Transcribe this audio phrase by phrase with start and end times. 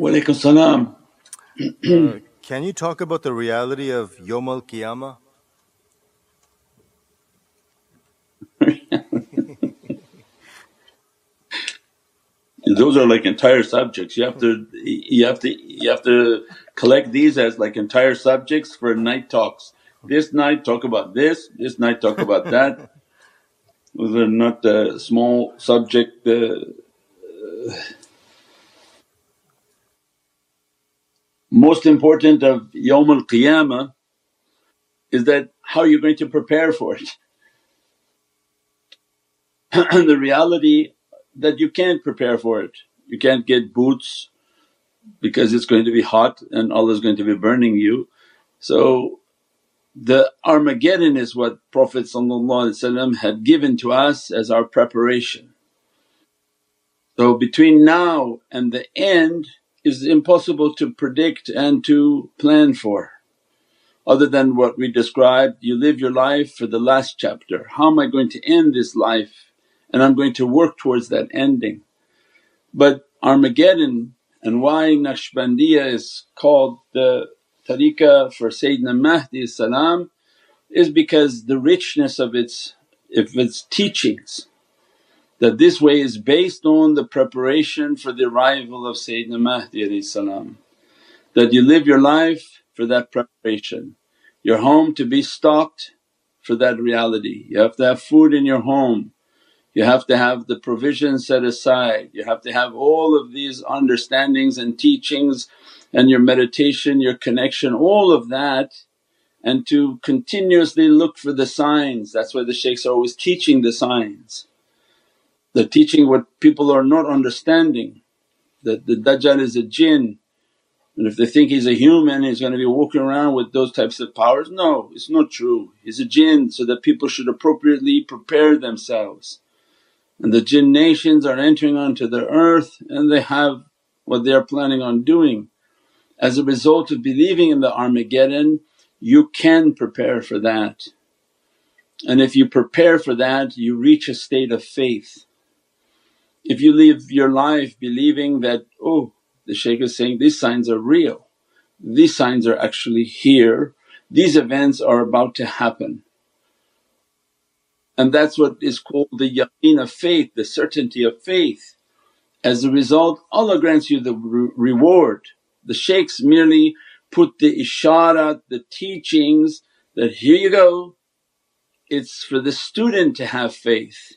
[0.00, 0.96] Walaikum salam.
[1.86, 5.18] Uh, can you talk about the reality of Yom Al Qiyamah?
[12.66, 14.16] Those are like entire subjects.
[14.16, 18.74] You have to you have to you have to collect these as like entire subjects
[18.74, 19.74] for night talks.
[20.02, 22.90] This night talk about this, this night talk about that.
[23.94, 26.26] Those are not a small subject.
[26.26, 26.56] Uh,
[31.50, 33.94] most important of Yawm al Qiyamah
[35.12, 37.10] is that how you're going to prepare for it.
[39.72, 40.94] and the reality
[41.36, 42.72] that you can't prepare for it.
[43.06, 44.30] You can't get boots
[45.20, 48.08] because it's going to be hot and Allah is going to be burning you.
[48.60, 49.20] So
[49.94, 52.08] the Armageddon is what Prophet
[53.20, 55.54] had given to us as our preparation.
[57.18, 59.48] So between now and the end
[59.84, 63.12] is impossible to predict and to plan for
[64.06, 65.58] other than what we described.
[65.60, 68.96] You live your life for the last chapter, how am I going to end this
[68.96, 69.52] life?
[69.92, 71.82] And I'm going to work towards that ending.
[72.74, 77.26] But Armageddon and why Naqshbandiya is called the
[77.68, 79.46] tariqah for Sayyidina Mahdi
[80.70, 82.74] is because the richness of its
[83.10, 84.46] if its teachings
[85.40, 89.84] that this way is based on the preparation for the arrival of Sayyidina Mahdi.
[91.34, 93.96] That you live your life for that preparation,
[94.42, 95.92] your home to be stocked
[96.42, 97.46] for that reality.
[97.50, 99.12] You have to have food in your home,
[99.74, 103.62] you have to have the provisions set aside, you have to have all of these
[103.64, 105.48] understandings and teachings
[105.92, 108.72] and your meditation, your connection, all of that
[109.44, 112.12] and to continuously look for the signs.
[112.12, 114.46] That's why the shaykhs are always teaching the signs.
[115.54, 118.02] They're teaching what people are not understanding
[118.62, 120.18] that the Dajjal is a jinn
[120.96, 123.72] and if they think he's a human he's going to be walking around with those
[123.72, 124.50] types of powers.
[124.50, 125.72] No, it's not true.
[125.82, 129.40] He's a jinn so that people should appropriately prepare themselves.
[130.20, 133.62] And the jinn nations are entering onto the earth and they have
[134.04, 135.48] what they are planning on doing.
[136.18, 138.60] As a result of believing in the Armageddon
[139.00, 140.84] you can prepare for that.
[142.06, 145.26] And if you prepare for that you reach a state of faith.
[146.44, 149.14] If you live your life believing that, oh
[149.46, 151.28] the shaykh is saying these signs are real,
[151.80, 153.74] these signs are actually here,
[154.10, 156.02] these events are about to happen.
[157.98, 161.76] And that's what is called the yaqeen of faith, the certainty of faith.
[162.44, 165.22] As a result Allah grants you the re- reward.
[165.64, 166.74] The shaykhs merely
[167.12, 169.62] put the isharat, the teachings
[169.96, 170.96] that, here you go,
[171.88, 174.14] it's for the student to have faith.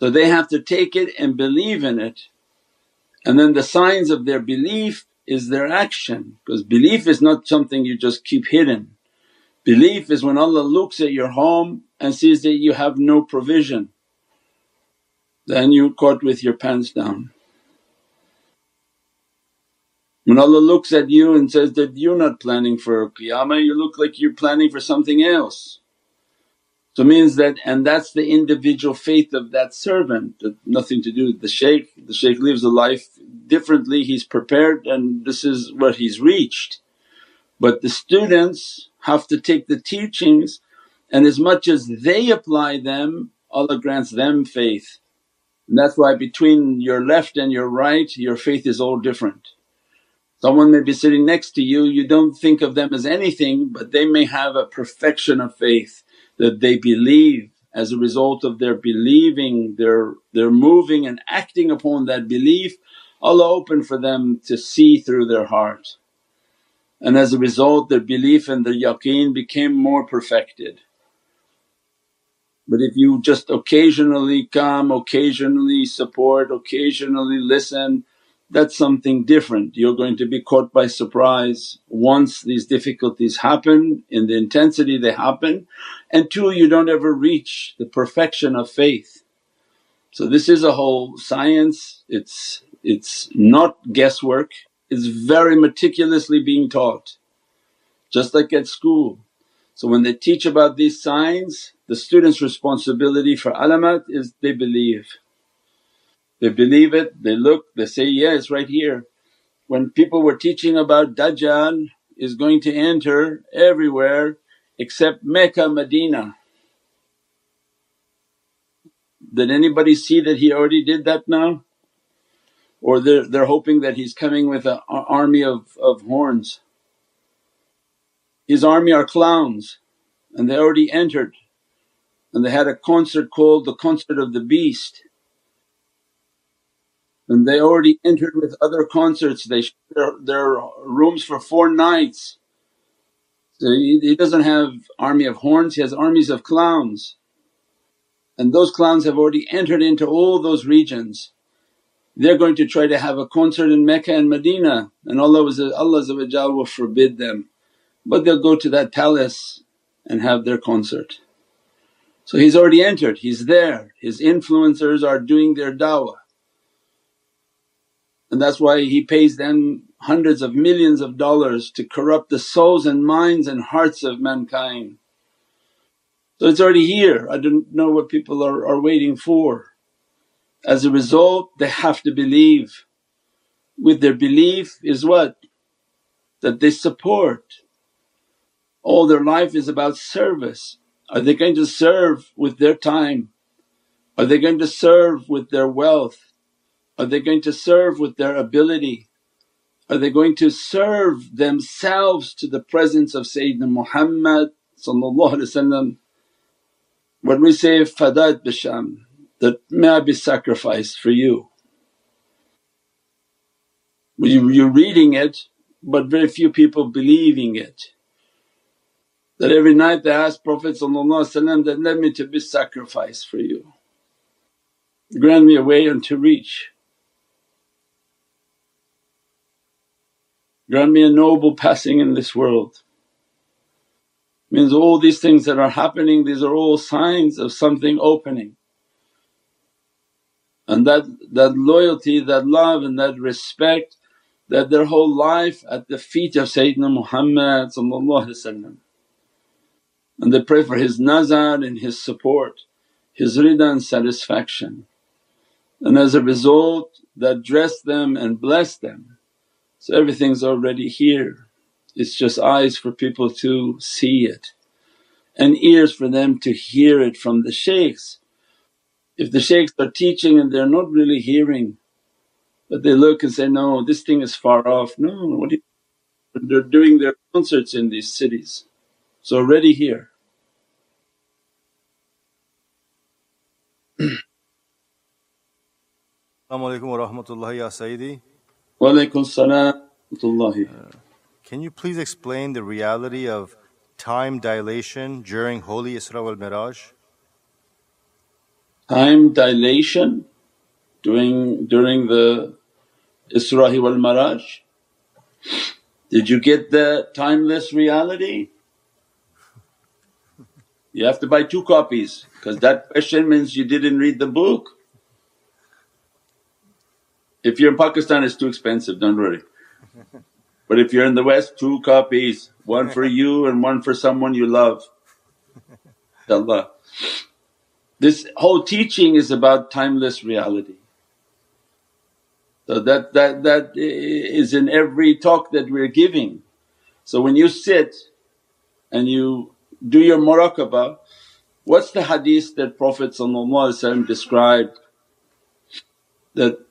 [0.00, 2.20] So they have to take it and believe in it
[3.24, 7.84] and then the signs of their belief is their action because belief is not something
[7.84, 8.96] you just keep hidden.
[9.64, 13.90] Belief is when Allah looks at your home and sees that you have no provision,
[15.46, 17.32] then you caught with your pants down.
[20.24, 23.98] When Allah looks at you and says that you're not planning for qiyamah, you look
[23.98, 25.80] like you're planning for something else.
[26.94, 31.26] So means that and that's the individual faith of that servant that nothing to do
[31.26, 31.92] with the shaykh.
[31.96, 33.08] The shaykh lives a life
[33.48, 36.78] differently, he's prepared and this is what he's reached.
[37.58, 40.60] But the students have to take the teachings
[41.10, 44.98] and as much as they apply them Allah grants them faith.
[45.68, 49.48] And that's why between your left and your right your faith is all different.
[50.38, 53.90] Someone may be sitting next to you, you don't think of them as anything but
[53.90, 56.03] they may have a perfection of faith
[56.38, 62.06] that they believe as a result of their believing, their, their moving and acting upon
[62.06, 62.76] that belief,
[63.20, 65.96] Allah opened for them to see through their heart.
[67.00, 70.80] And as a result their belief and their yaqeen became more perfected.
[72.68, 78.04] But if you just occasionally come, occasionally support, occasionally listen
[78.50, 79.76] that's something different.
[79.76, 85.12] You're going to be caught by surprise once these difficulties happen in the intensity they
[85.12, 85.68] happen
[86.12, 89.24] and two you don't ever reach the perfection of faith.
[90.12, 94.52] So this is a whole science, it's, it's not guesswork,
[94.90, 97.16] it's very meticulously being taught
[98.12, 99.20] just like at school.
[99.74, 105.08] So when they teach about these signs the student's responsibility for alamat is they believe
[106.40, 109.04] they believe it, they look, they say, yeah it's right here.
[109.68, 111.88] When people were teaching about Dajjal
[112.18, 114.38] is going to enter everywhere
[114.78, 116.36] except Mecca, Medina.
[119.34, 121.60] Did anybody see that he already did that now?
[122.82, 126.60] or they're, they're hoping that he's coming with an army of, of horns.
[128.48, 129.78] His army are clowns
[130.34, 131.34] and they already entered
[132.34, 135.03] and they had a concert called the Concert of the Beast
[137.28, 139.62] and they already entered with other concerts, they
[139.94, 142.38] their, their rooms for four nights.
[143.58, 147.16] So he, he doesn't have army of horns, he has armies of clowns.
[148.36, 151.32] And those clowns have already entered into all those regions.
[152.16, 154.90] They're going to try to have a concert in Mecca and Medina.
[155.06, 157.48] And Allah, Allah will forbid them.
[158.04, 159.62] But they'll go to that palace
[160.04, 161.20] and have their concert.
[162.24, 166.16] So he's already entered, he's there, his influencers are doing their dawah
[168.34, 172.84] and that's why he pays them hundreds of millions of dollars to corrupt the souls
[172.84, 174.98] and minds and hearts of mankind.
[176.40, 179.68] So it's already here, I don't know what people are, are waiting for.
[180.66, 182.86] As a result they have to believe.
[183.78, 185.36] With their belief is what?
[186.42, 187.44] That they support.
[188.82, 190.78] All their life is about service.
[191.10, 193.30] Are they going to serve with their time?
[194.18, 196.18] Are they going to serve with their wealth?
[196.98, 199.08] Are they going to serve with their ability?
[199.90, 204.50] Are they going to serve themselves to the presence of Sayyidina Muhammad
[207.22, 209.06] When we say, fadat bisham
[209.40, 211.50] that may I be sacrificed for you.
[214.18, 215.38] You're reading it
[215.82, 217.82] but very few people believing it.
[219.38, 220.78] That every night they ask Prophet
[221.64, 223.72] that, let me to be sacrificed for you,
[225.20, 226.70] grant me a way unto reach.
[230.70, 232.82] Grant me a noble passing in this world.
[234.50, 238.56] Means all these things that are happening these are all signs of something opening.
[240.66, 243.96] And that, that loyalty, that love and that respect
[244.48, 247.70] that their whole life at the feet of Sayyidina Muhammad
[250.20, 252.60] and they pray for his nazar and his support,
[253.12, 254.86] his rida and satisfaction.
[255.80, 259.13] And as a result that dress them and bless them
[259.84, 261.48] so everything's already here,
[261.94, 264.54] it's just eyes for people to see it
[265.36, 268.18] and ears for them to hear it from the shaykhs.
[269.18, 271.76] If the shaykhs are teaching and they're not really hearing
[272.70, 275.62] but they look and say, no this thing is far off, no what do you
[276.48, 278.64] they're doing their concerts in these cities.
[279.20, 280.08] It's already here.
[286.50, 288.33] Assalamu alaikum wa rahmatullahi ya Sayyidi.
[288.78, 288.92] Wa
[289.24, 289.82] salam
[290.22, 290.90] uh,
[291.44, 293.56] Can you please explain the reality of
[293.96, 296.92] time dilation during Holy Isra wal Miraj?
[298.88, 300.26] Time dilation
[301.02, 302.54] during, during the
[303.34, 304.42] Isra wal Miraj?
[306.10, 308.50] Did you get the timeless reality?
[310.92, 314.70] You have to buy two copies because that question means you didn't read the book.
[317.44, 319.42] If you're in Pakistan it's too expensive, don't worry.
[320.66, 324.32] But if you're in the West, two copies, one for you and one for someone
[324.34, 324.82] you love.
[326.30, 326.70] Allah.
[328.00, 330.74] This whole teaching is about timeless reality.
[332.66, 336.42] So that, that, that is in every talk that we're giving.
[337.04, 337.94] So when you sit
[338.90, 339.54] and you
[339.86, 340.98] do your muraqabah,
[341.64, 343.14] what's the hadith that Prophet
[344.06, 344.78] described
[346.34, 346.63] that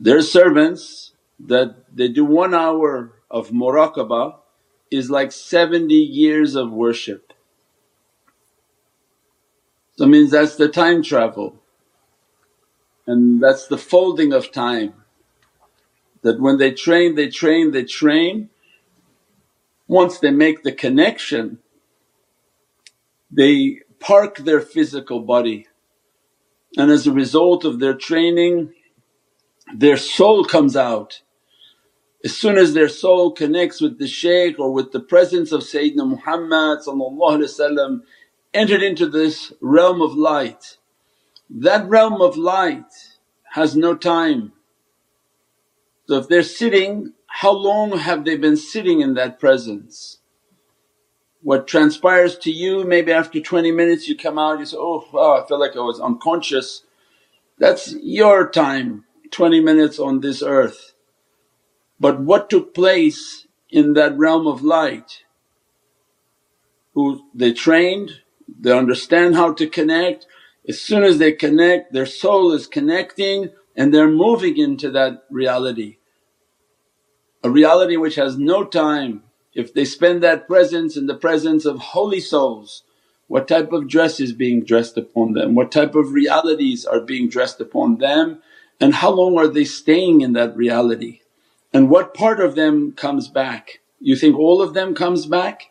[0.00, 4.36] their servants that they do one hour of muraqabah
[4.90, 7.32] is like 70 years of worship.
[9.96, 11.56] So means that's the time travel
[13.06, 14.94] and that's the folding of time.
[16.22, 18.48] That when they train, they train, they train,
[19.86, 21.58] once they make the connection
[23.30, 25.66] they park their physical body
[26.76, 28.72] and as a result of their training
[29.72, 31.22] their soul comes out.
[32.24, 36.08] As soon as their soul connects with the shaykh or with the presence of Sayyidina
[36.08, 36.80] Muhammad
[38.54, 40.78] entered into this realm of light.
[41.50, 42.92] That realm of light
[43.52, 44.52] has no time.
[46.08, 50.18] So if they're sitting, how long have they been sitting in that presence?
[51.42, 55.42] What transpires to you maybe after 20 minutes you come out you say, oh wow
[55.42, 56.84] I feel like I was unconscious.
[57.58, 59.04] That's your time
[59.34, 60.94] 20 minutes on this earth.
[62.00, 65.24] But what took place in that realm of light?
[66.94, 68.22] Who they trained,
[68.60, 70.26] they understand how to connect.
[70.68, 75.98] As soon as they connect, their soul is connecting, and they're moving into that reality.
[77.42, 79.24] A reality which has no time.
[79.52, 82.84] If they spend that presence in the presence of holy souls,
[83.26, 87.28] what type of dress is being dressed upon them, what type of realities are being
[87.28, 88.42] dressed upon them
[88.80, 91.20] and how long are they staying in that reality
[91.72, 93.80] and what part of them comes back.
[94.00, 95.70] You think all of them comes back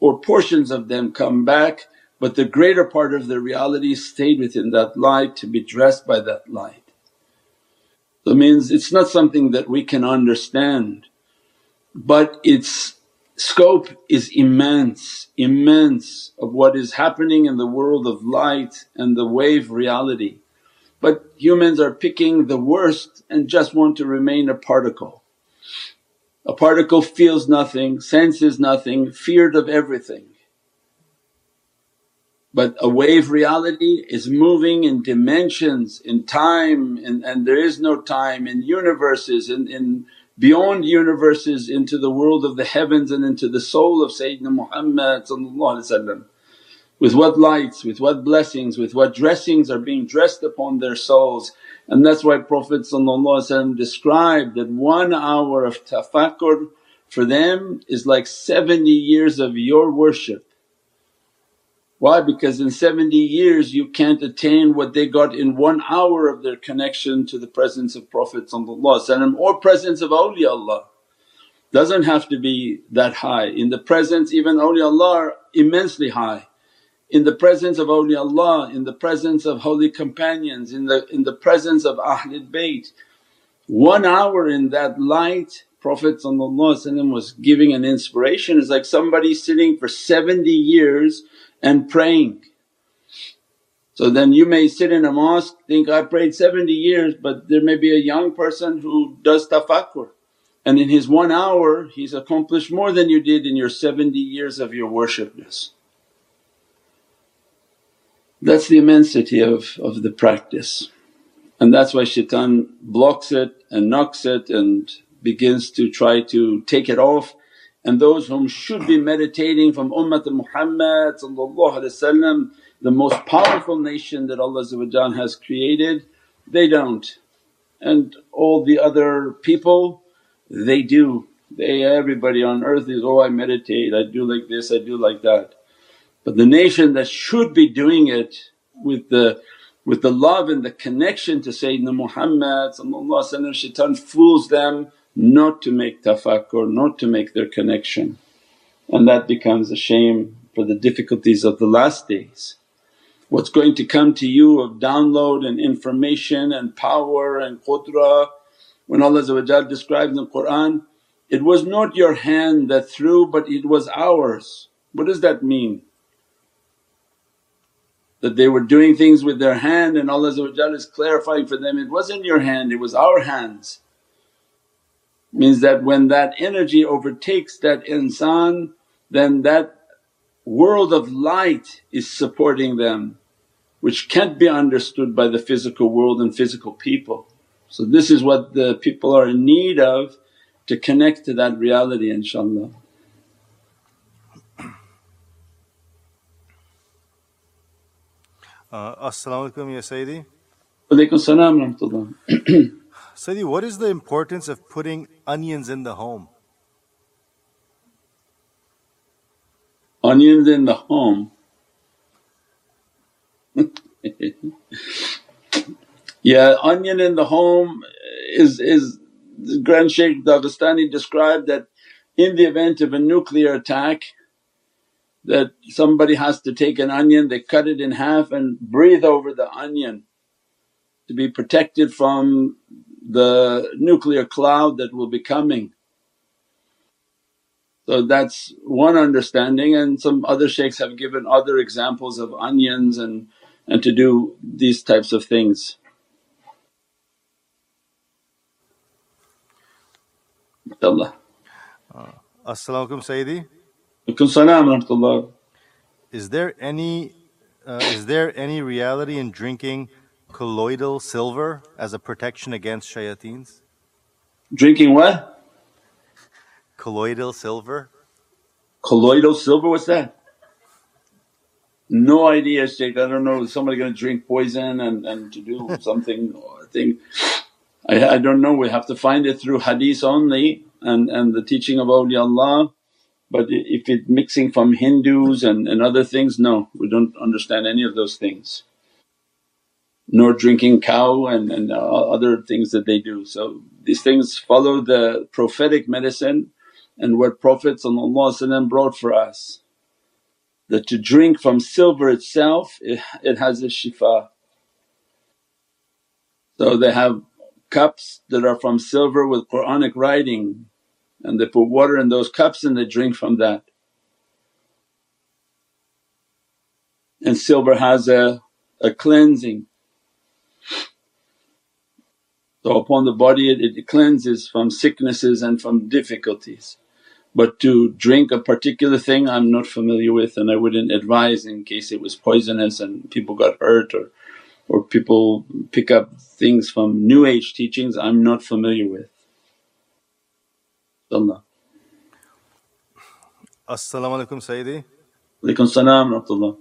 [0.00, 1.86] or portions of them come back
[2.20, 6.20] but the greater part of the reality stayed within that light to be dressed by
[6.20, 6.82] that light.
[8.24, 11.06] So means it's not something that we can understand
[11.94, 12.96] but its
[13.36, 19.26] scope is immense, immense of what is happening in the world of light and the
[19.26, 20.38] wave reality.
[21.00, 25.22] But humans are picking the worst and just want to remain a particle.
[26.46, 30.26] A particle feels nothing, senses nothing, feared of everything.
[32.52, 38.00] But a wave reality is moving in dimensions, in time and, and there is no
[38.00, 40.06] time, in universes, in, in
[40.38, 45.26] beyond universes into the world of the heavens and into the soul of Sayyidina Muhammad
[47.04, 51.52] with what lights, with what blessings, with what dressings are being dressed upon their souls.
[51.86, 52.86] And that's why Prophet
[53.76, 56.70] described that one hour of tafakkur
[57.10, 60.46] for them is like 70 years of your worship.
[61.98, 62.22] Why?
[62.22, 66.56] Because in 70 years you can't attain what they got in one hour of their
[66.56, 70.84] connection to the presence of Prophet or presence of awliyaullah.
[71.70, 76.48] Doesn't have to be that high, in the presence even awliyaullah are immensely high.
[77.10, 81.34] In the presence of awliyaullah, in the presence of holy companions, in the, in the
[81.34, 82.92] presence of Ahlul Bayt.
[83.66, 89.86] One hour in that light Prophet was giving an inspiration, it's like somebody sitting for
[89.86, 91.24] 70 years
[91.62, 92.42] and praying.
[93.92, 97.62] So then you may sit in a mosque think, I prayed 70 years but there
[97.62, 100.08] may be a young person who does tafakkur
[100.64, 104.58] and in his one hour he's accomplished more than you did in your 70 years
[104.58, 105.73] of your worshipness.
[108.44, 110.90] That's the immensity of, of the practice
[111.60, 114.90] and that's why shaitan blocks it and knocks it and
[115.22, 117.34] begins to try to take it off
[117.84, 121.16] and those whom should be meditating from Ummat Muhammad
[122.82, 124.64] the most powerful nation that Allah
[125.16, 126.06] has created,
[126.46, 127.06] they don't.
[127.80, 130.02] And all the other people
[130.50, 134.78] they do, they everybody on earth is, oh I meditate, I do like this, I
[134.78, 135.54] do like that.
[136.24, 139.40] But the nation that should be doing it with the
[139.84, 142.74] with the love and the connection to Sayyidina Muhammad
[143.54, 148.18] shaitan fools them not to make tafakkur, not to make their connection.
[148.88, 152.56] And that becomes a shame for the difficulties of the last days.
[153.28, 158.28] What's going to come to you of download and information and power and qudra
[158.86, 159.22] when Allah
[159.68, 160.82] describes in the Qur'an,
[161.30, 164.68] it was not your hand that threw but it was ours.
[164.92, 165.82] What does that mean?
[168.20, 170.30] That they were doing things with their hand and Allah
[170.72, 173.80] is clarifying for them, it wasn't your hand, it was our hands
[175.34, 178.70] means that when that energy overtakes that insan
[179.10, 179.80] then that
[180.44, 183.18] world of light is supporting them
[183.80, 187.28] which can't be understood by the physical world and physical people.
[187.68, 190.16] So this is what the people are in need of
[190.68, 192.72] to connect to that reality inshaAllah.
[198.74, 200.26] Uh, As-salamu alaykum ya Sayyidi.
[200.90, 202.14] Walaykum salam rahmatullah.
[203.14, 206.28] Sayyidi, what is the importance of putting onions in the home?
[210.02, 211.30] Onions in the home
[216.22, 217.82] yeah, onion in the home
[218.32, 218.98] is is
[219.62, 221.66] Grand Shaykh Dagestani described that
[222.16, 224.02] in the event of a nuclear attack
[225.24, 229.34] that somebody has to take an onion, they cut it in half and breathe over
[229.34, 230.04] the onion
[231.08, 232.56] to be protected from
[233.08, 235.72] the nuclear cloud that will be coming.
[237.86, 243.28] So that's one understanding and some other shaykhs have given other examples of onions and,
[243.66, 245.76] and to do these types of things.
[250.82, 251.14] Allah.
[251.94, 252.12] Uh,
[252.46, 253.46] As-salamu alaykum Sayyidi.
[254.06, 255.32] Alaikum salam rahmatullah.
[256.12, 257.12] Is there any
[257.66, 259.88] uh, is there any reality in drinking
[260.30, 263.62] colloidal silver as a protection against shayateens?
[264.52, 265.42] Drinking what?
[266.76, 267.88] Colloidal silver.
[268.82, 270.16] Colloidal silver, what's that?
[271.88, 275.76] No idea Shaykh, I don't know is somebody gonna drink poison and, and to do
[275.80, 277.00] something I think
[277.88, 281.42] I, I don't know we have to find it through hadith only and, and the
[281.42, 282.72] teaching of awliyaullah
[283.34, 287.84] but if it's mixing from Hindus and, and other things no we don't understand any
[287.84, 288.62] of those things
[290.08, 293.24] nor drinking cow and, and uh, other things that they do.
[293.26, 296.52] So these things follow the prophetic medicine
[296.98, 297.80] and what Prophet
[298.70, 299.60] brought for us
[300.68, 304.28] that to drink from silver itself it, it has a shifa.
[306.58, 307.22] So they have
[307.70, 310.66] cups that are from silver with Quranic writing
[311.24, 313.64] and they put water in those cups and they drink from that.
[317.24, 318.42] And silver has a,
[318.82, 319.60] a cleansing
[322.64, 326.78] So upon the body it, it cleanses from sicknesses and from difficulties.
[327.34, 331.64] But to drink a particular thing I'm not familiar with and I wouldn't advise in
[331.64, 334.10] case it was poisonous and people got hurt or,
[334.68, 339.08] or people pick up things from new age teachings I'm not familiar with.
[343.68, 344.84] As-salamu alaykum Sayyidi.
[345.44, 346.58] Alaykum salam.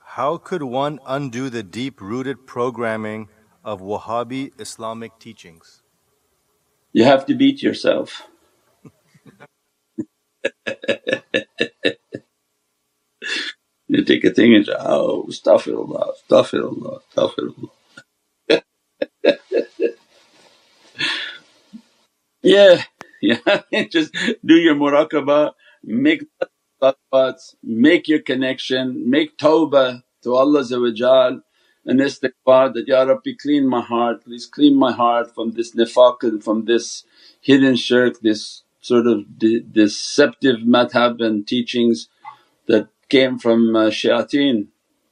[0.00, 3.28] How could one undo the deep rooted programming
[3.64, 5.82] of Wahhabi Islamic teachings?
[6.92, 8.22] You have to beat yourself.
[13.88, 17.70] you take a thing and say, oh astaghfirullah, astaghfirullah, astaghfirullah.
[22.42, 22.82] yeah,
[23.22, 24.14] yeah, just
[24.46, 25.52] do your muraqabah,
[25.84, 26.24] make
[26.82, 30.64] salawats, make your connection, make tawbah to Allah
[31.86, 36.22] and istighfar that, Ya Rabbi clean my heart, please clean my heart from this nifaq
[36.22, 37.04] and from this
[37.40, 42.08] hidden shirk, this sort of de- deceptive madhab and teachings
[42.68, 44.68] that came from uh, shayateen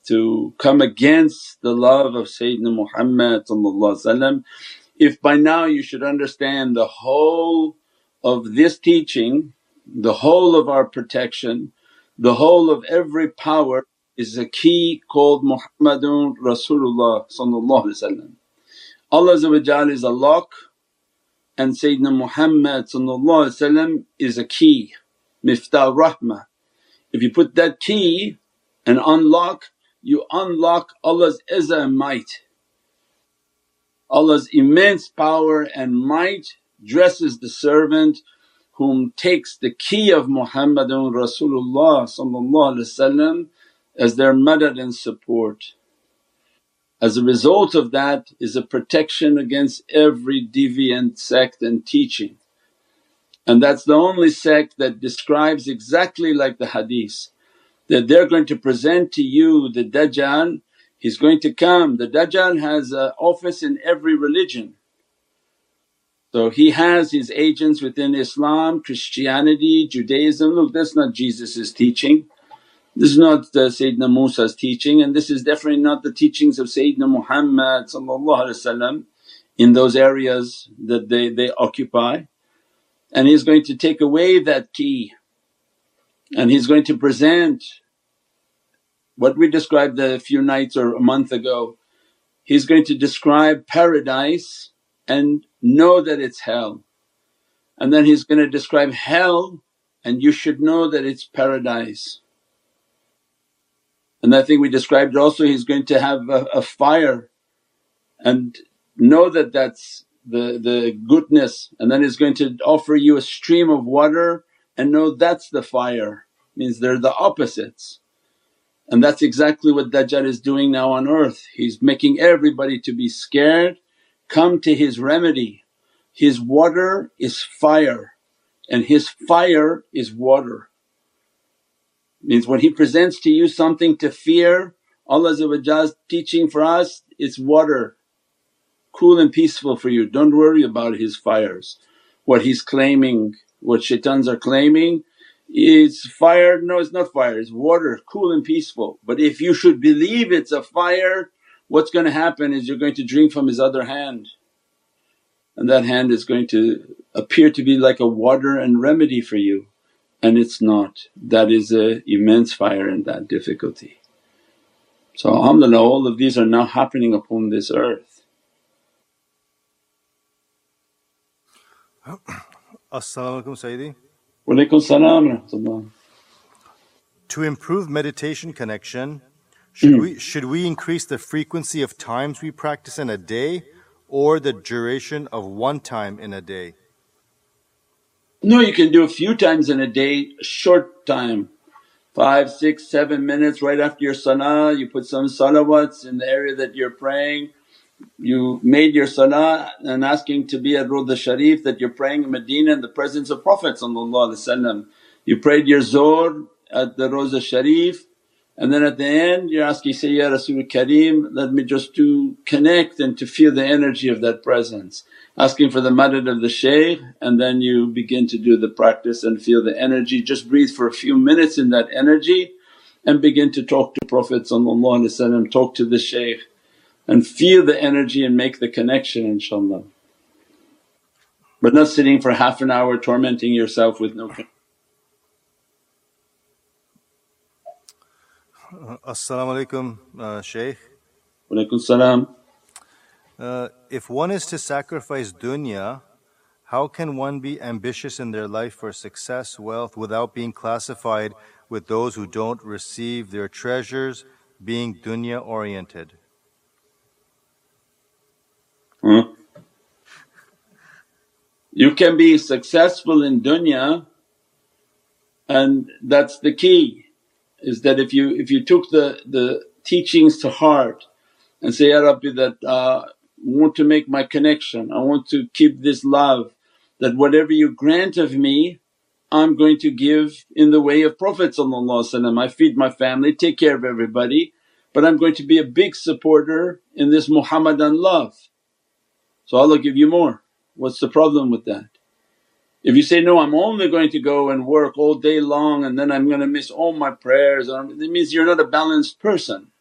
[0.06, 3.44] to come against the love of Sayyidina Muhammad
[4.98, 7.76] If by now you should understand the whole
[8.26, 9.52] of this teaching,
[9.86, 11.72] the whole of our protection,
[12.18, 13.86] the whole of every power
[14.16, 17.24] is a key called Muhammadun Rasulullah
[19.12, 20.54] Allah is a lock
[21.56, 22.86] and Sayyidina Muhammad
[24.18, 24.94] is a key,
[25.44, 26.46] miftah rahmah.
[27.12, 28.38] If you put that key
[28.84, 29.66] and unlock,
[30.02, 32.42] you unlock Allah's izzah and might.
[34.10, 38.18] Allah's immense power and might dresses the servant
[38.72, 42.04] whom takes the key of Muhammadun Rasulullah
[43.98, 45.64] as their madad and support.
[47.00, 52.38] As a result of that is a protection against every deviant sect and teaching.
[53.46, 57.28] And that's the only sect that describes exactly like the hadith
[57.88, 60.60] that they're going to present to you the Dajjal,
[60.98, 61.98] he's going to come.
[61.98, 64.74] The Dajjal has an office in every religion.
[66.36, 70.50] So he has his agents within Islam, Christianity, Judaism.
[70.50, 72.26] Look, that's not Jesus' teaching.
[72.94, 76.66] This is not uh, Sayyidina Musa's teaching and this is definitely not the teachings of
[76.66, 77.86] Sayyidina Muhammad
[79.56, 82.24] in those areas that they, they occupy.
[83.14, 85.14] And he's going to take away that key
[86.36, 87.64] and he's going to present
[89.16, 91.78] what we described a few nights or a month ago.
[92.44, 94.72] He's going to describe paradise
[95.08, 96.82] and know that it's hell
[97.78, 99.62] and then he's going to describe hell
[100.04, 102.20] and you should know that it's paradise.
[104.22, 107.30] And I think we described also he's going to have a, a fire
[108.18, 108.56] and
[108.96, 113.70] know that that's the, the goodness and then he's going to offer you a stream
[113.70, 114.44] of water
[114.76, 118.00] and know that's the fire, means they're the opposites.
[118.88, 121.44] And that's exactly what Dajjal is doing now on earth.
[121.54, 123.78] He's making everybody to be scared,
[124.28, 125.64] come to his remedy.
[126.12, 128.12] His water is fire
[128.68, 130.68] and his fire is water.
[132.22, 134.74] Means when He presents to you something to fear,
[135.06, 137.96] Allah's teaching for us it's water,
[138.92, 141.78] cool and peaceful for you, don't worry about His fires.
[142.24, 145.04] What He's claiming, what shaitans are claiming
[145.48, 148.98] is fire, no it's not fire, it's water, cool and peaceful.
[149.04, 151.30] But if you should believe it's a fire,
[151.68, 154.28] what's going to happen is you're going to drink from his other hand
[155.56, 159.36] and that hand is going to appear to be like a water and remedy for
[159.36, 159.66] you
[160.22, 161.06] and it's not.
[161.16, 164.00] That is a immense fire and that difficulty.
[165.16, 168.22] So alhamdulillah all of these are now happening upon this earth.
[172.92, 173.94] As-salamu alaykum Sayyidi.
[174.48, 175.92] Walaykum salam.
[177.28, 179.22] To improve meditation connection,
[179.76, 180.00] should mm.
[180.00, 183.64] we should we increase the frequency of times we practice in a day
[184.08, 186.72] or the duration of one time in a day?
[188.42, 191.50] No, you can do a few times in a day, a short time,
[192.14, 194.72] five, six, seven minutes right after your salah.
[194.72, 197.50] You put some salawats in the area that you're praying.
[198.18, 202.30] You made your salah and asking to be at Rawda Sharif that you're praying in
[202.30, 203.78] Medina in the presence of Prophet
[205.26, 208.06] You prayed your Zohr at the Rawda Sharif
[208.58, 212.36] and then at the end you're asking, say, Ya Rasul Kareem let me just to
[212.46, 215.04] connect and to feel the energy of that presence.
[215.36, 219.22] Asking for the madad of the shaykh and then you begin to do the practice
[219.22, 220.22] and feel the energy.
[220.22, 222.52] Just breathe for a few minutes in that energy
[223.04, 226.40] and begin to talk to Prophet talk to the shaykh
[227.06, 229.84] and feel the energy and make the connection inshaAllah.
[231.60, 234.55] But not sitting for half an hour tormenting yourself with no Uh,
[239.06, 240.76] As-salamu alaykum uh, Shaykh.
[241.50, 242.28] Walaykum salam.
[243.38, 246.02] Uh, if one is to sacrifice dunya,
[246.64, 251.32] how can one be ambitious in their life for success, wealth without being classified
[251.70, 254.26] with those who don't receive their treasures
[254.62, 256.12] being dunya oriented?
[259.02, 259.28] Huh?
[261.72, 264.04] You can be successful in dunya
[265.48, 267.05] and that's the key
[267.60, 271.06] is that if you if you took the, the teachings to heart
[271.62, 273.06] and say, Ya Rabbi that uh,
[273.44, 276.54] want to make my connection, I want to keep this love
[277.00, 278.80] that whatever you grant of me
[279.32, 281.54] I'm going to give in the way of Prophet
[282.38, 284.52] I feed my family, take care of everybody
[284.94, 288.34] but I'm going to be a big supporter in this Muhammadan love.
[289.46, 290.42] So Allah give you more,
[290.74, 291.95] what's the problem with that?
[292.86, 295.98] If you say, no I'm only going to go and work all day long and
[295.98, 299.18] then I'm going to miss all my prayers, um, it means you're not a balanced
[299.18, 299.72] person.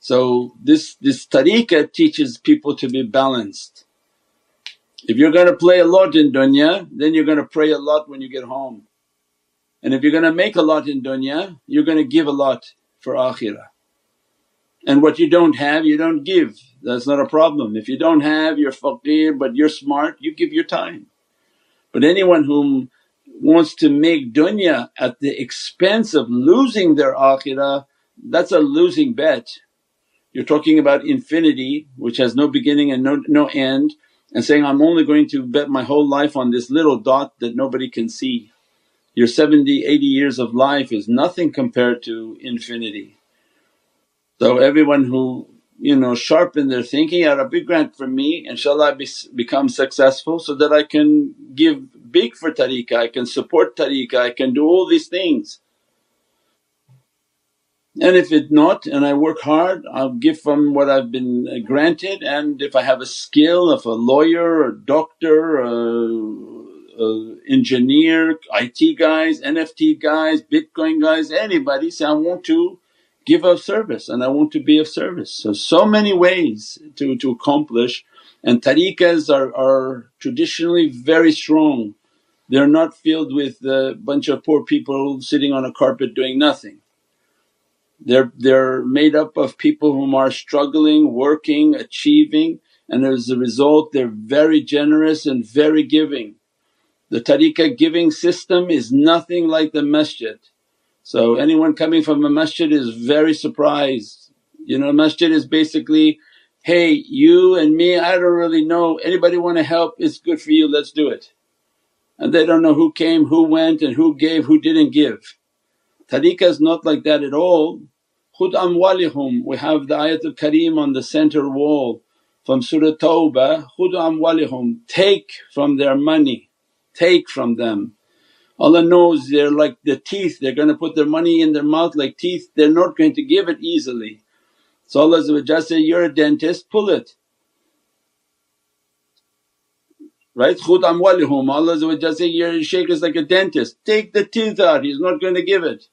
[0.00, 3.84] So this, this tariqah teaches people to be balanced.
[5.04, 7.78] If you're going to play a lot in dunya then you're going to pray a
[7.78, 8.88] lot when you get home.
[9.84, 12.32] And if you're going to make a lot in dunya you're going to give a
[12.32, 13.68] lot for akhirah.
[14.88, 17.76] And what you don't have you don't give, that's not a problem.
[17.76, 21.06] If you don't have you're faqir but you're smart you give your time.
[21.92, 22.88] But anyone who
[23.40, 27.86] wants to make dunya at the expense of losing their akhirah
[28.24, 29.48] that's a losing bet.
[30.32, 33.94] You're talking about infinity which has no beginning and no, no end
[34.32, 37.56] and saying, I'm only going to bet my whole life on this little dot that
[37.56, 38.50] nobody can see.
[39.14, 43.18] Your 70, 80 years of life is nothing compared to infinity.
[44.40, 45.51] So everyone who
[45.82, 50.38] you know sharpen their thinking, Ya Rabbi grant for me inshaAllah I be, become successful
[50.38, 54.64] so that I can give big for tariqah, I can support tariqah, I can do
[54.64, 55.58] all these things.
[58.00, 61.66] And if it not and I work hard I'll give from what I've been uh,
[61.66, 62.22] granted.
[62.22, 66.62] And if I have a skill of a lawyer or doctor, a,
[67.48, 72.78] engineer, IT guys, NFT guys, Bitcoin guys, anybody say, I want to
[73.26, 75.32] give of service and I want to be of service.
[75.34, 78.04] So, so many ways to, to accomplish
[78.44, 81.94] and tariqahs are, are traditionally very strong.
[82.48, 86.78] They're not filled with a bunch of poor people sitting on a carpet doing nothing.
[88.00, 93.92] They're, they're made up of people whom are struggling, working, achieving and as a result
[93.92, 96.36] they're very generous and very giving.
[97.10, 100.38] The tariqah giving system is nothing like the masjid.
[101.02, 104.32] So anyone coming from a masjid is very surprised.
[104.64, 106.18] You know masjid is basically,
[106.62, 110.52] hey you and me I don't really know, anybody want to help it's good for
[110.52, 111.32] you let's do it.
[112.18, 115.36] And they don't know who came, who went and who gave, who didn't give.
[116.08, 117.82] Tariqah is not like that at all.
[118.38, 122.02] Khud amwalihum, we have the ayatul kareem on the center wall
[122.46, 126.50] from Surah Tawbah, khud amwalihum, take from their money,
[126.94, 127.94] take from them.
[128.58, 131.96] Allah knows they're like the teeth, they're going to put their money in their mouth
[131.96, 134.20] like teeth, they're not going to give it easily.
[134.86, 137.16] So Allah say, you're a dentist, pull it.
[140.34, 140.56] Right?
[140.56, 145.00] Khud amwalihum, Allah say, your shaykh is like a dentist, take the teeth out, he's
[145.00, 145.84] not going to give it.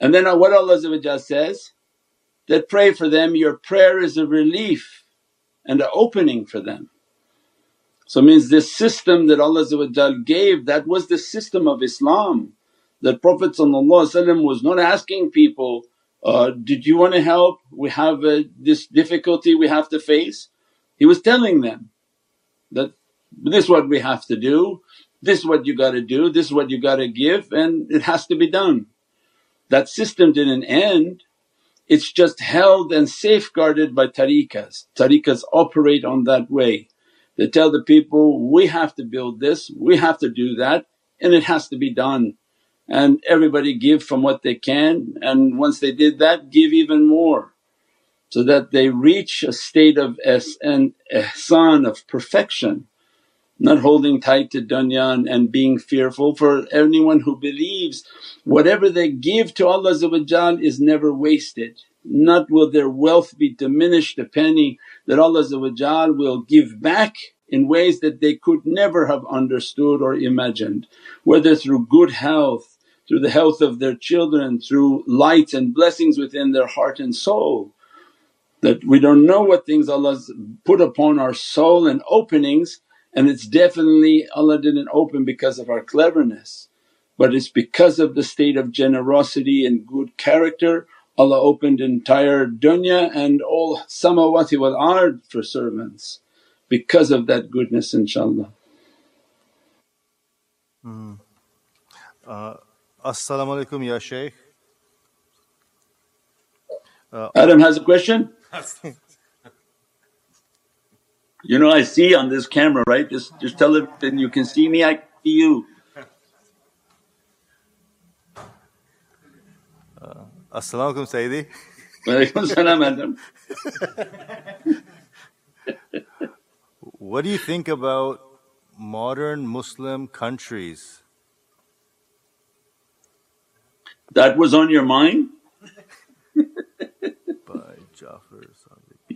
[0.00, 1.72] And then what Allah says
[2.48, 5.04] that pray for them, your prayer is a relief
[5.64, 6.90] and an opening for them.
[8.14, 9.64] So it means this system that Allah
[10.24, 12.52] gave that was the system of Islam
[13.02, 15.82] that Prophet was not asking people,
[16.24, 17.58] uh, did you want to help?
[17.72, 18.20] We have
[18.56, 20.48] this difficulty we have to face.
[20.96, 21.90] He was telling them
[22.70, 22.92] that
[23.32, 24.82] this is what we have to do,
[25.20, 27.90] this is what you got to do, this is what you got to give and
[27.90, 28.86] it has to be done.
[29.70, 31.24] that system didn't end,
[31.88, 34.86] it's just held and safeguarded by tariqas.
[34.96, 36.88] Tariqas operate on that way.
[37.36, 40.86] They tell the people, we have to build this, we have to do that
[41.20, 42.34] and it has to be done
[42.88, 47.54] and everybody give from what they can and once they did that give even more
[48.30, 52.84] so that they reach a state of es- and ihsan of perfection
[53.60, 58.04] not holding tight to dunya and being fearful for anyone who believes
[58.44, 59.92] whatever they give to Allah
[60.62, 61.80] is never wasted.
[62.04, 65.44] Not will their wealth be diminished a penny that Allah
[66.12, 67.16] will give back
[67.48, 70.86] in ways that they could never have understood or imagined,
[71.24, 76.52] whether through good health, through the health of their children, through light and blessings within
[76.52, 77.72] their heart and soul.
[78.62, 80.32] That we don't know what things Allah's
[80.64, 82.80] put upon our soul and openings
[83.14, 86.68] and it's definitely Allah didn't open because of our cleverness
[87.18, 93.10] but it's because of the state of generosity and good character Allah opened entire dunya
[93.14, 96.20] and all samawati wal ard for servants
[96.68, 98.50] because of that goodness inshaAllah.
[100.84, 101.20] Mm.
[102.26, 102.54] Uh,
[103.04, 104.34] As-salamu alaykum ya Shaykh.
[107.12, 108.30] Uh, Adam has a question?
[111.46, 113.08] You know I see on this camera right?
[113.08, 115.66] Just just tell it then you can see me, I see you.
[120.54, 121.46] As-salamu alaykum Sayyidi.
[122.06, 123.16] Walaikum salam Adam.
[126.80, 128.20] What do you think about
[128.78, 131.02] modern Muslim countries?
[134.12, 135.30] That was on your mind?
[137.46, 138.42] By Jafar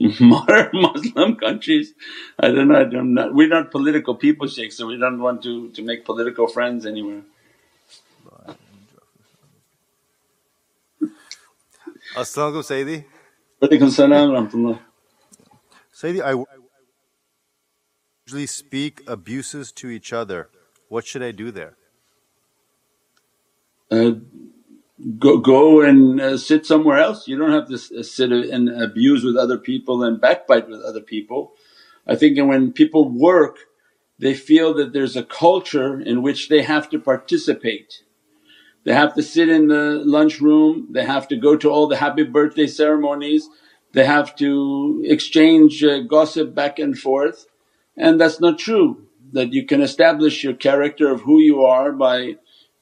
[0.21, 1.95] modern Muslim countries.
[2.39, 5.71] I don't know, I'm not, we're not political people Sheikh, so we don't want to,
[5.71, 7.23] to make political friends anywhere.
[12.19, 13.05] As-salamu Sayyidi.
[13.63, 14.81] Walaikum salam rahmatullah.
[15.95, 16.45] Sayyidi, I
[18.27, 20.51] usually speak abuses to each other.
[20.89, 21.77] What should I do there?
[23.91, 24.13] Uh,
[25.19, 27.29] go, go and uh, sit somewhere else.
[27.29, 31.01] You don't have to uh, sit and abuse with other people and backbite with other
[31.01, 31.53] people.
[32.07, 33.59] I think when people work
[34.19, 38.03] they feel that there's a culture in which they have to participate.
[38.85, 41.97] They have to sit in the lunch room, they have to go to all the
[41.97, 43.49] happy birthday ceremonies,
[43.93, 47.47] they have to exchange uh, gossip back and forth.
[47.97, 52.37] And that's not true that you can establish your character of who you are by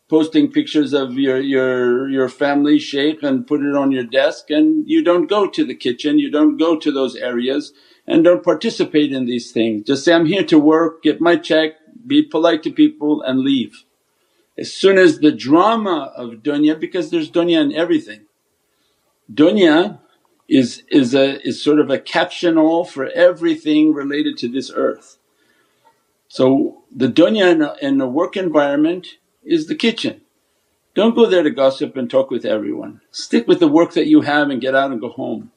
[0.09, 4.50] posting pictures of your, your, your family shaykh and put it on your desk.
[4.50, 7.72] And you don't go to the kitchen, you don't go to those areas
[8.06, 9.85] and don't participate in these things.
[9.87, 11.72] Just say, I'm here to work, get my check,
[12.06, 13.86] be polite to people and leave.
[14.59, 18.23] As soon as the drama of dunya because there's dunya in everything.
[19.33, 19.99] Dunya
[20.49, 25.19] is, is, a, is sort of a caption all for everything related to this earth.
[26.29, 29.07] So the dunya in a, in a work environment
[29.45, 30.23] is the kitchen.
[30.95, 33.03] Don't go there to gossip and talk with everyone.
[33.11, 35.53] Stick with the work that you have and get out and go home.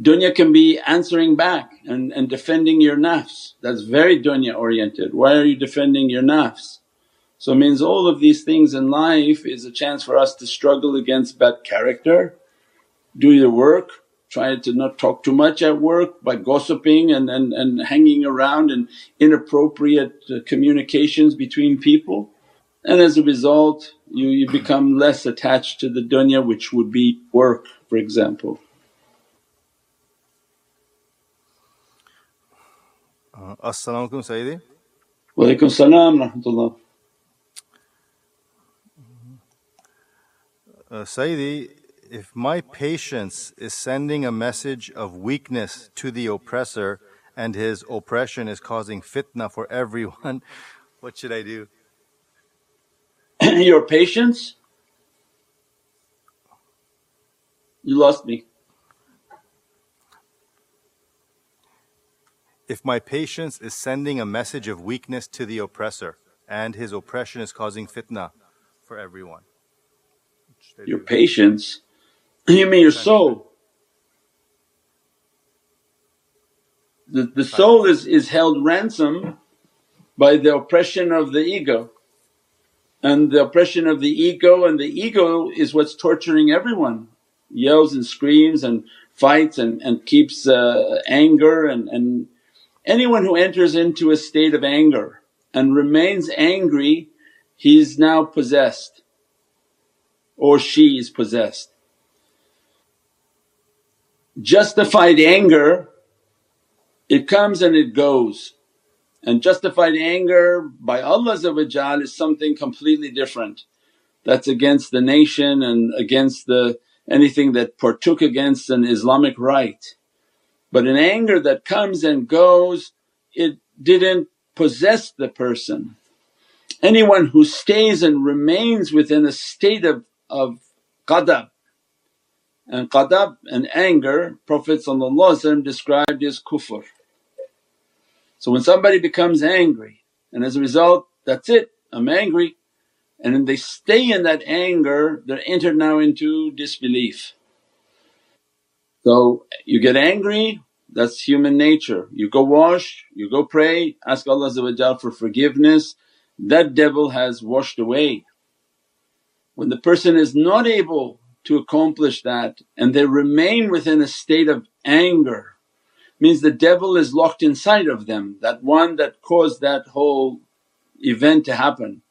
[0.00, 5.12] Dunya can be answering back and, and defending your nafs, that's very dunya oriented.
[5.12, 6.79] Why are you defending your nafs?
[7.40, 10.46] So it means all of these things in life is a chance for us to
[10.46, 12.36] struggle against bad character,
[13.16, 13.90] do your work,
[14.28, 18.70] try to not talk too much at work by gossiping and, and, and hanging around
[18.70, 22.30] and inappropriate uh, communications between people
[22.84, 27.18] and as a result you, you become less attached to the dunya which would be
[27.32, 28.60] work for example.
[33.34, 34.60] Uh, As-salamu alaykum Sayyidi.
[35.36, 36.76] Walaikum salam rahmatullah.
[40.90, 41.68] Uh, Sayyidi,
[42.10, 46.98] if my patience is sending a message of weakness to the oppressor
[47.36, 50.42] and his oppression is causing fitna for everyone,
[51.00, 51.68] what should I do?
[53.40, 54.56] your patience?
[57.84, 58.46] You lost me.
[62.66, 67.40] If my patience is sending a message of weakness to the oppressor and his oppression
[67.40, 68.32] is causing fitna
[68.82, 69.42] for everyone.
[70.86, 71.80] Your patience?
[72.48, 73.52] You mean your soul?
[77.06, 79.38] The, the soul is, is held ransom
[80.18, 81.90] by the oppression of the ego.
[83.02, 87.08] And the oppression of the ego and the ego is what's torturing everyone.
[87.50, 92.26] Yells and screams and fights and, and keeps uh, anger and, and
[92.84, 95.20] anyone who enters into a state of anger
[95.52, 97.08] and remains angry
[97.56, 99.02] he's now possessed
[100.40, 101.72] or she is possessed.
[104.40, 105.90] Justified anger,
[107.08, 108.54] it comes and it goes
[109.22, 111.34] and justified anger by Allah
[112.00, 113.64] is something completely different.
[114.24, 116.78] That's against the nation and against the
[117.10, 119.84] anything that partook against an Islamic right.
[120.72, 122.92] But an anger that comes and goes
[123.34, 125.96] it didn't possess the person.
[126.82, 130.58] Anyone who stays and remains within a state of, of
[131.06, 131.50] ghadab
[132.66, 134.82] and ghadab and anger Prophet
[135.64, 136.84] described as kufr.
[138.38, 140.00] So when somebody becomes angry
[140.32, 142.56] and as a result, that's it, I'm angry
[143.22, 147.34] and then they stay in that anger, they're entered now into disbelief.
[149.04, 150.62] So you get angry,
[150.92, 152.08] that's human nature.
[152.12, 155.94] You go wash, you go pray, ask Allah for forgiveness,
[156.38, 158.24] that devil has washed away.
[159.54, 164.48] When the person is not able to accomplish that and they remain within a state
[164.48, 165.56] of anger
[166.20, 170.40] means the devil is locked inside of them, that one that caused that whole
[170.98, 172.02] event to happen.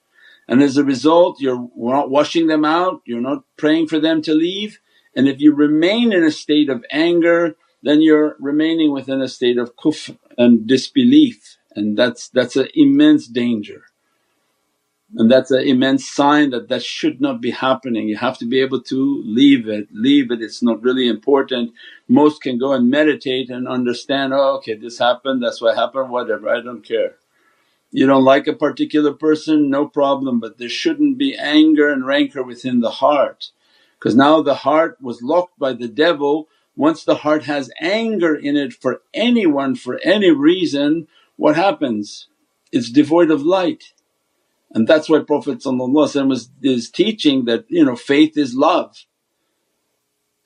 [0.47, 4.33] And as a result you're not washing them out, you're not praying for them to
[4.33, 4.79] leave
[5.15, 9.57] and if you remain in a state of anger then you're remaining within a state
[9.57, 13.83] of kufr and disbelief and that's that's an immense danger.
[15.15, 18.07] And that's an immense sign that that should not be happening.
[18.07, 21.73] You have to be able to leave it, leave it, it's not really important.
[22.07, 26.49] Most can go and meditate and understand, oh okay this happened, that's what happened, whatever,
[26.49, 27.15] I don't care.
[27.91, 32.43] You don't like a particular person, no problem, but there shouldn't be anger and rancor
[32.43, 33.51] within the heart
[33.99, 36.49] because now the heart was locked by the devil.
[36.75, 42.27] Once the heart has anger in it for anyone for any reason, what happens?
[42.71, 43.93] It's devoid of light.
[44.73, 45.61] And that's why Prophet
[46.29, 48.95] was is teaching that you know faith is love.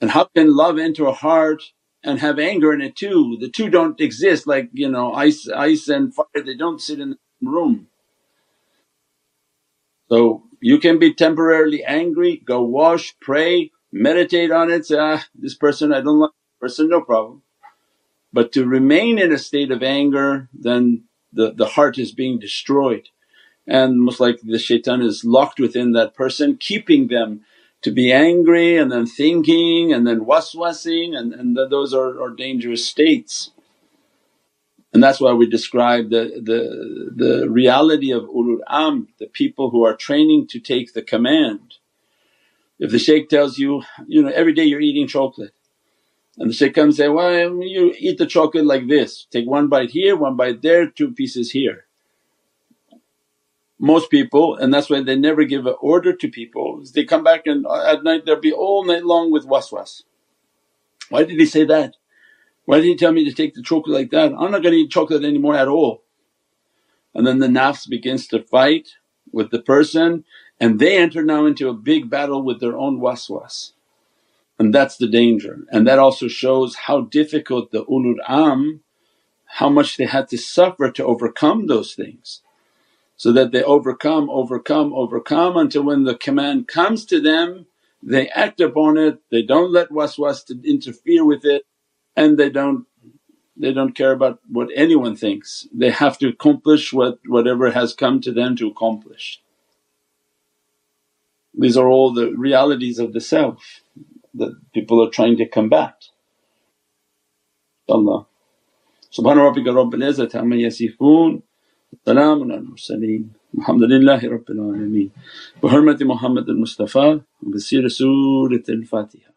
[0.02, 1.64] And how can love enter a heart
[2.04, 3.38] and have anger in it too?
[3.42, 7.12] The two don't exist like you know ice, ice and fire they don't sit in
[7.12, 7.88] the same room.
[10.10, 15.56] So you can be temporarily angry, go wash, pray, meditate on it, say, ah this
[15.56, 17.44] person I don't like this person no problem.
[18.34, 23.08] But to remain in a state of anger then the, the heart is being destroyed
[23.68, 27.42] and most likely the shaitan is locked within that person keeping them
[27.82, 32.86] to be angry and then thinking and then waswasing and, and those are, are dangerous
[32.86, 33.52] states.
[34.94, 39.84] And that's why we describe the, the, the reality of ulul amr, the people who
[39.84, 41.76] are training to take the command.
[42.80, 45.54] If the shaykh tells you, you know every day you're eating chocolate
[46.38, 49.68] and the shaykh comes and say, well you eat the chocolate like this, take one
[49.68, 51.86] bite here, one bite there, two pieces here
[53.80, 57.42] most people and that's why they never give an order to people they come back
[57.46, 60.04] and uh, at night they'll be all night long with waswas.
[61.10, 61.96] Why did he say that?
[62.66, 64.34] Why did he tell me to take the chocolate like that?
[64.34, 66.04] I'm not going to eat chocolate anymore at all.
[67.14, 68.90] And then the nafs begins to fight
[69.32, 70.24] with the person
[70.60, 73.74] and they enter now into a big battle with their own waswas.
[74.60, 78.82] And that's the danger and that also shows how difficult the ulul am,
[79.46, 82.43] how much they had to suffer to overcome those things
[83.24, 87.66] so that they overcome, overcome, overcome until when the command comes to them
[88.06, 91.64] they act upon it, they don't let waswas to interfere with it
[92.18, 92.86] and they don't
[93.56, 98.20] they don't care about what anyone thinks, they have to accomplish what whatever has come
[98.20, 99.42] to them to accomplish.
[101.58, 103.64] These are all the realities of the self
[104.34, 105.96] that people are trying to combat.
[107.88, 108.26] Allah.
[109.18, 111.44] Subhana rabbika rabbil izzati amma yasifoon
[112.06, 113.30] سلام على المرسلين.
[113.58, 115.10] الحمد لله رب العالمين.
[115.64, 119.33] بحرمة محمد المصطفى وبسير سورة الفاتحة.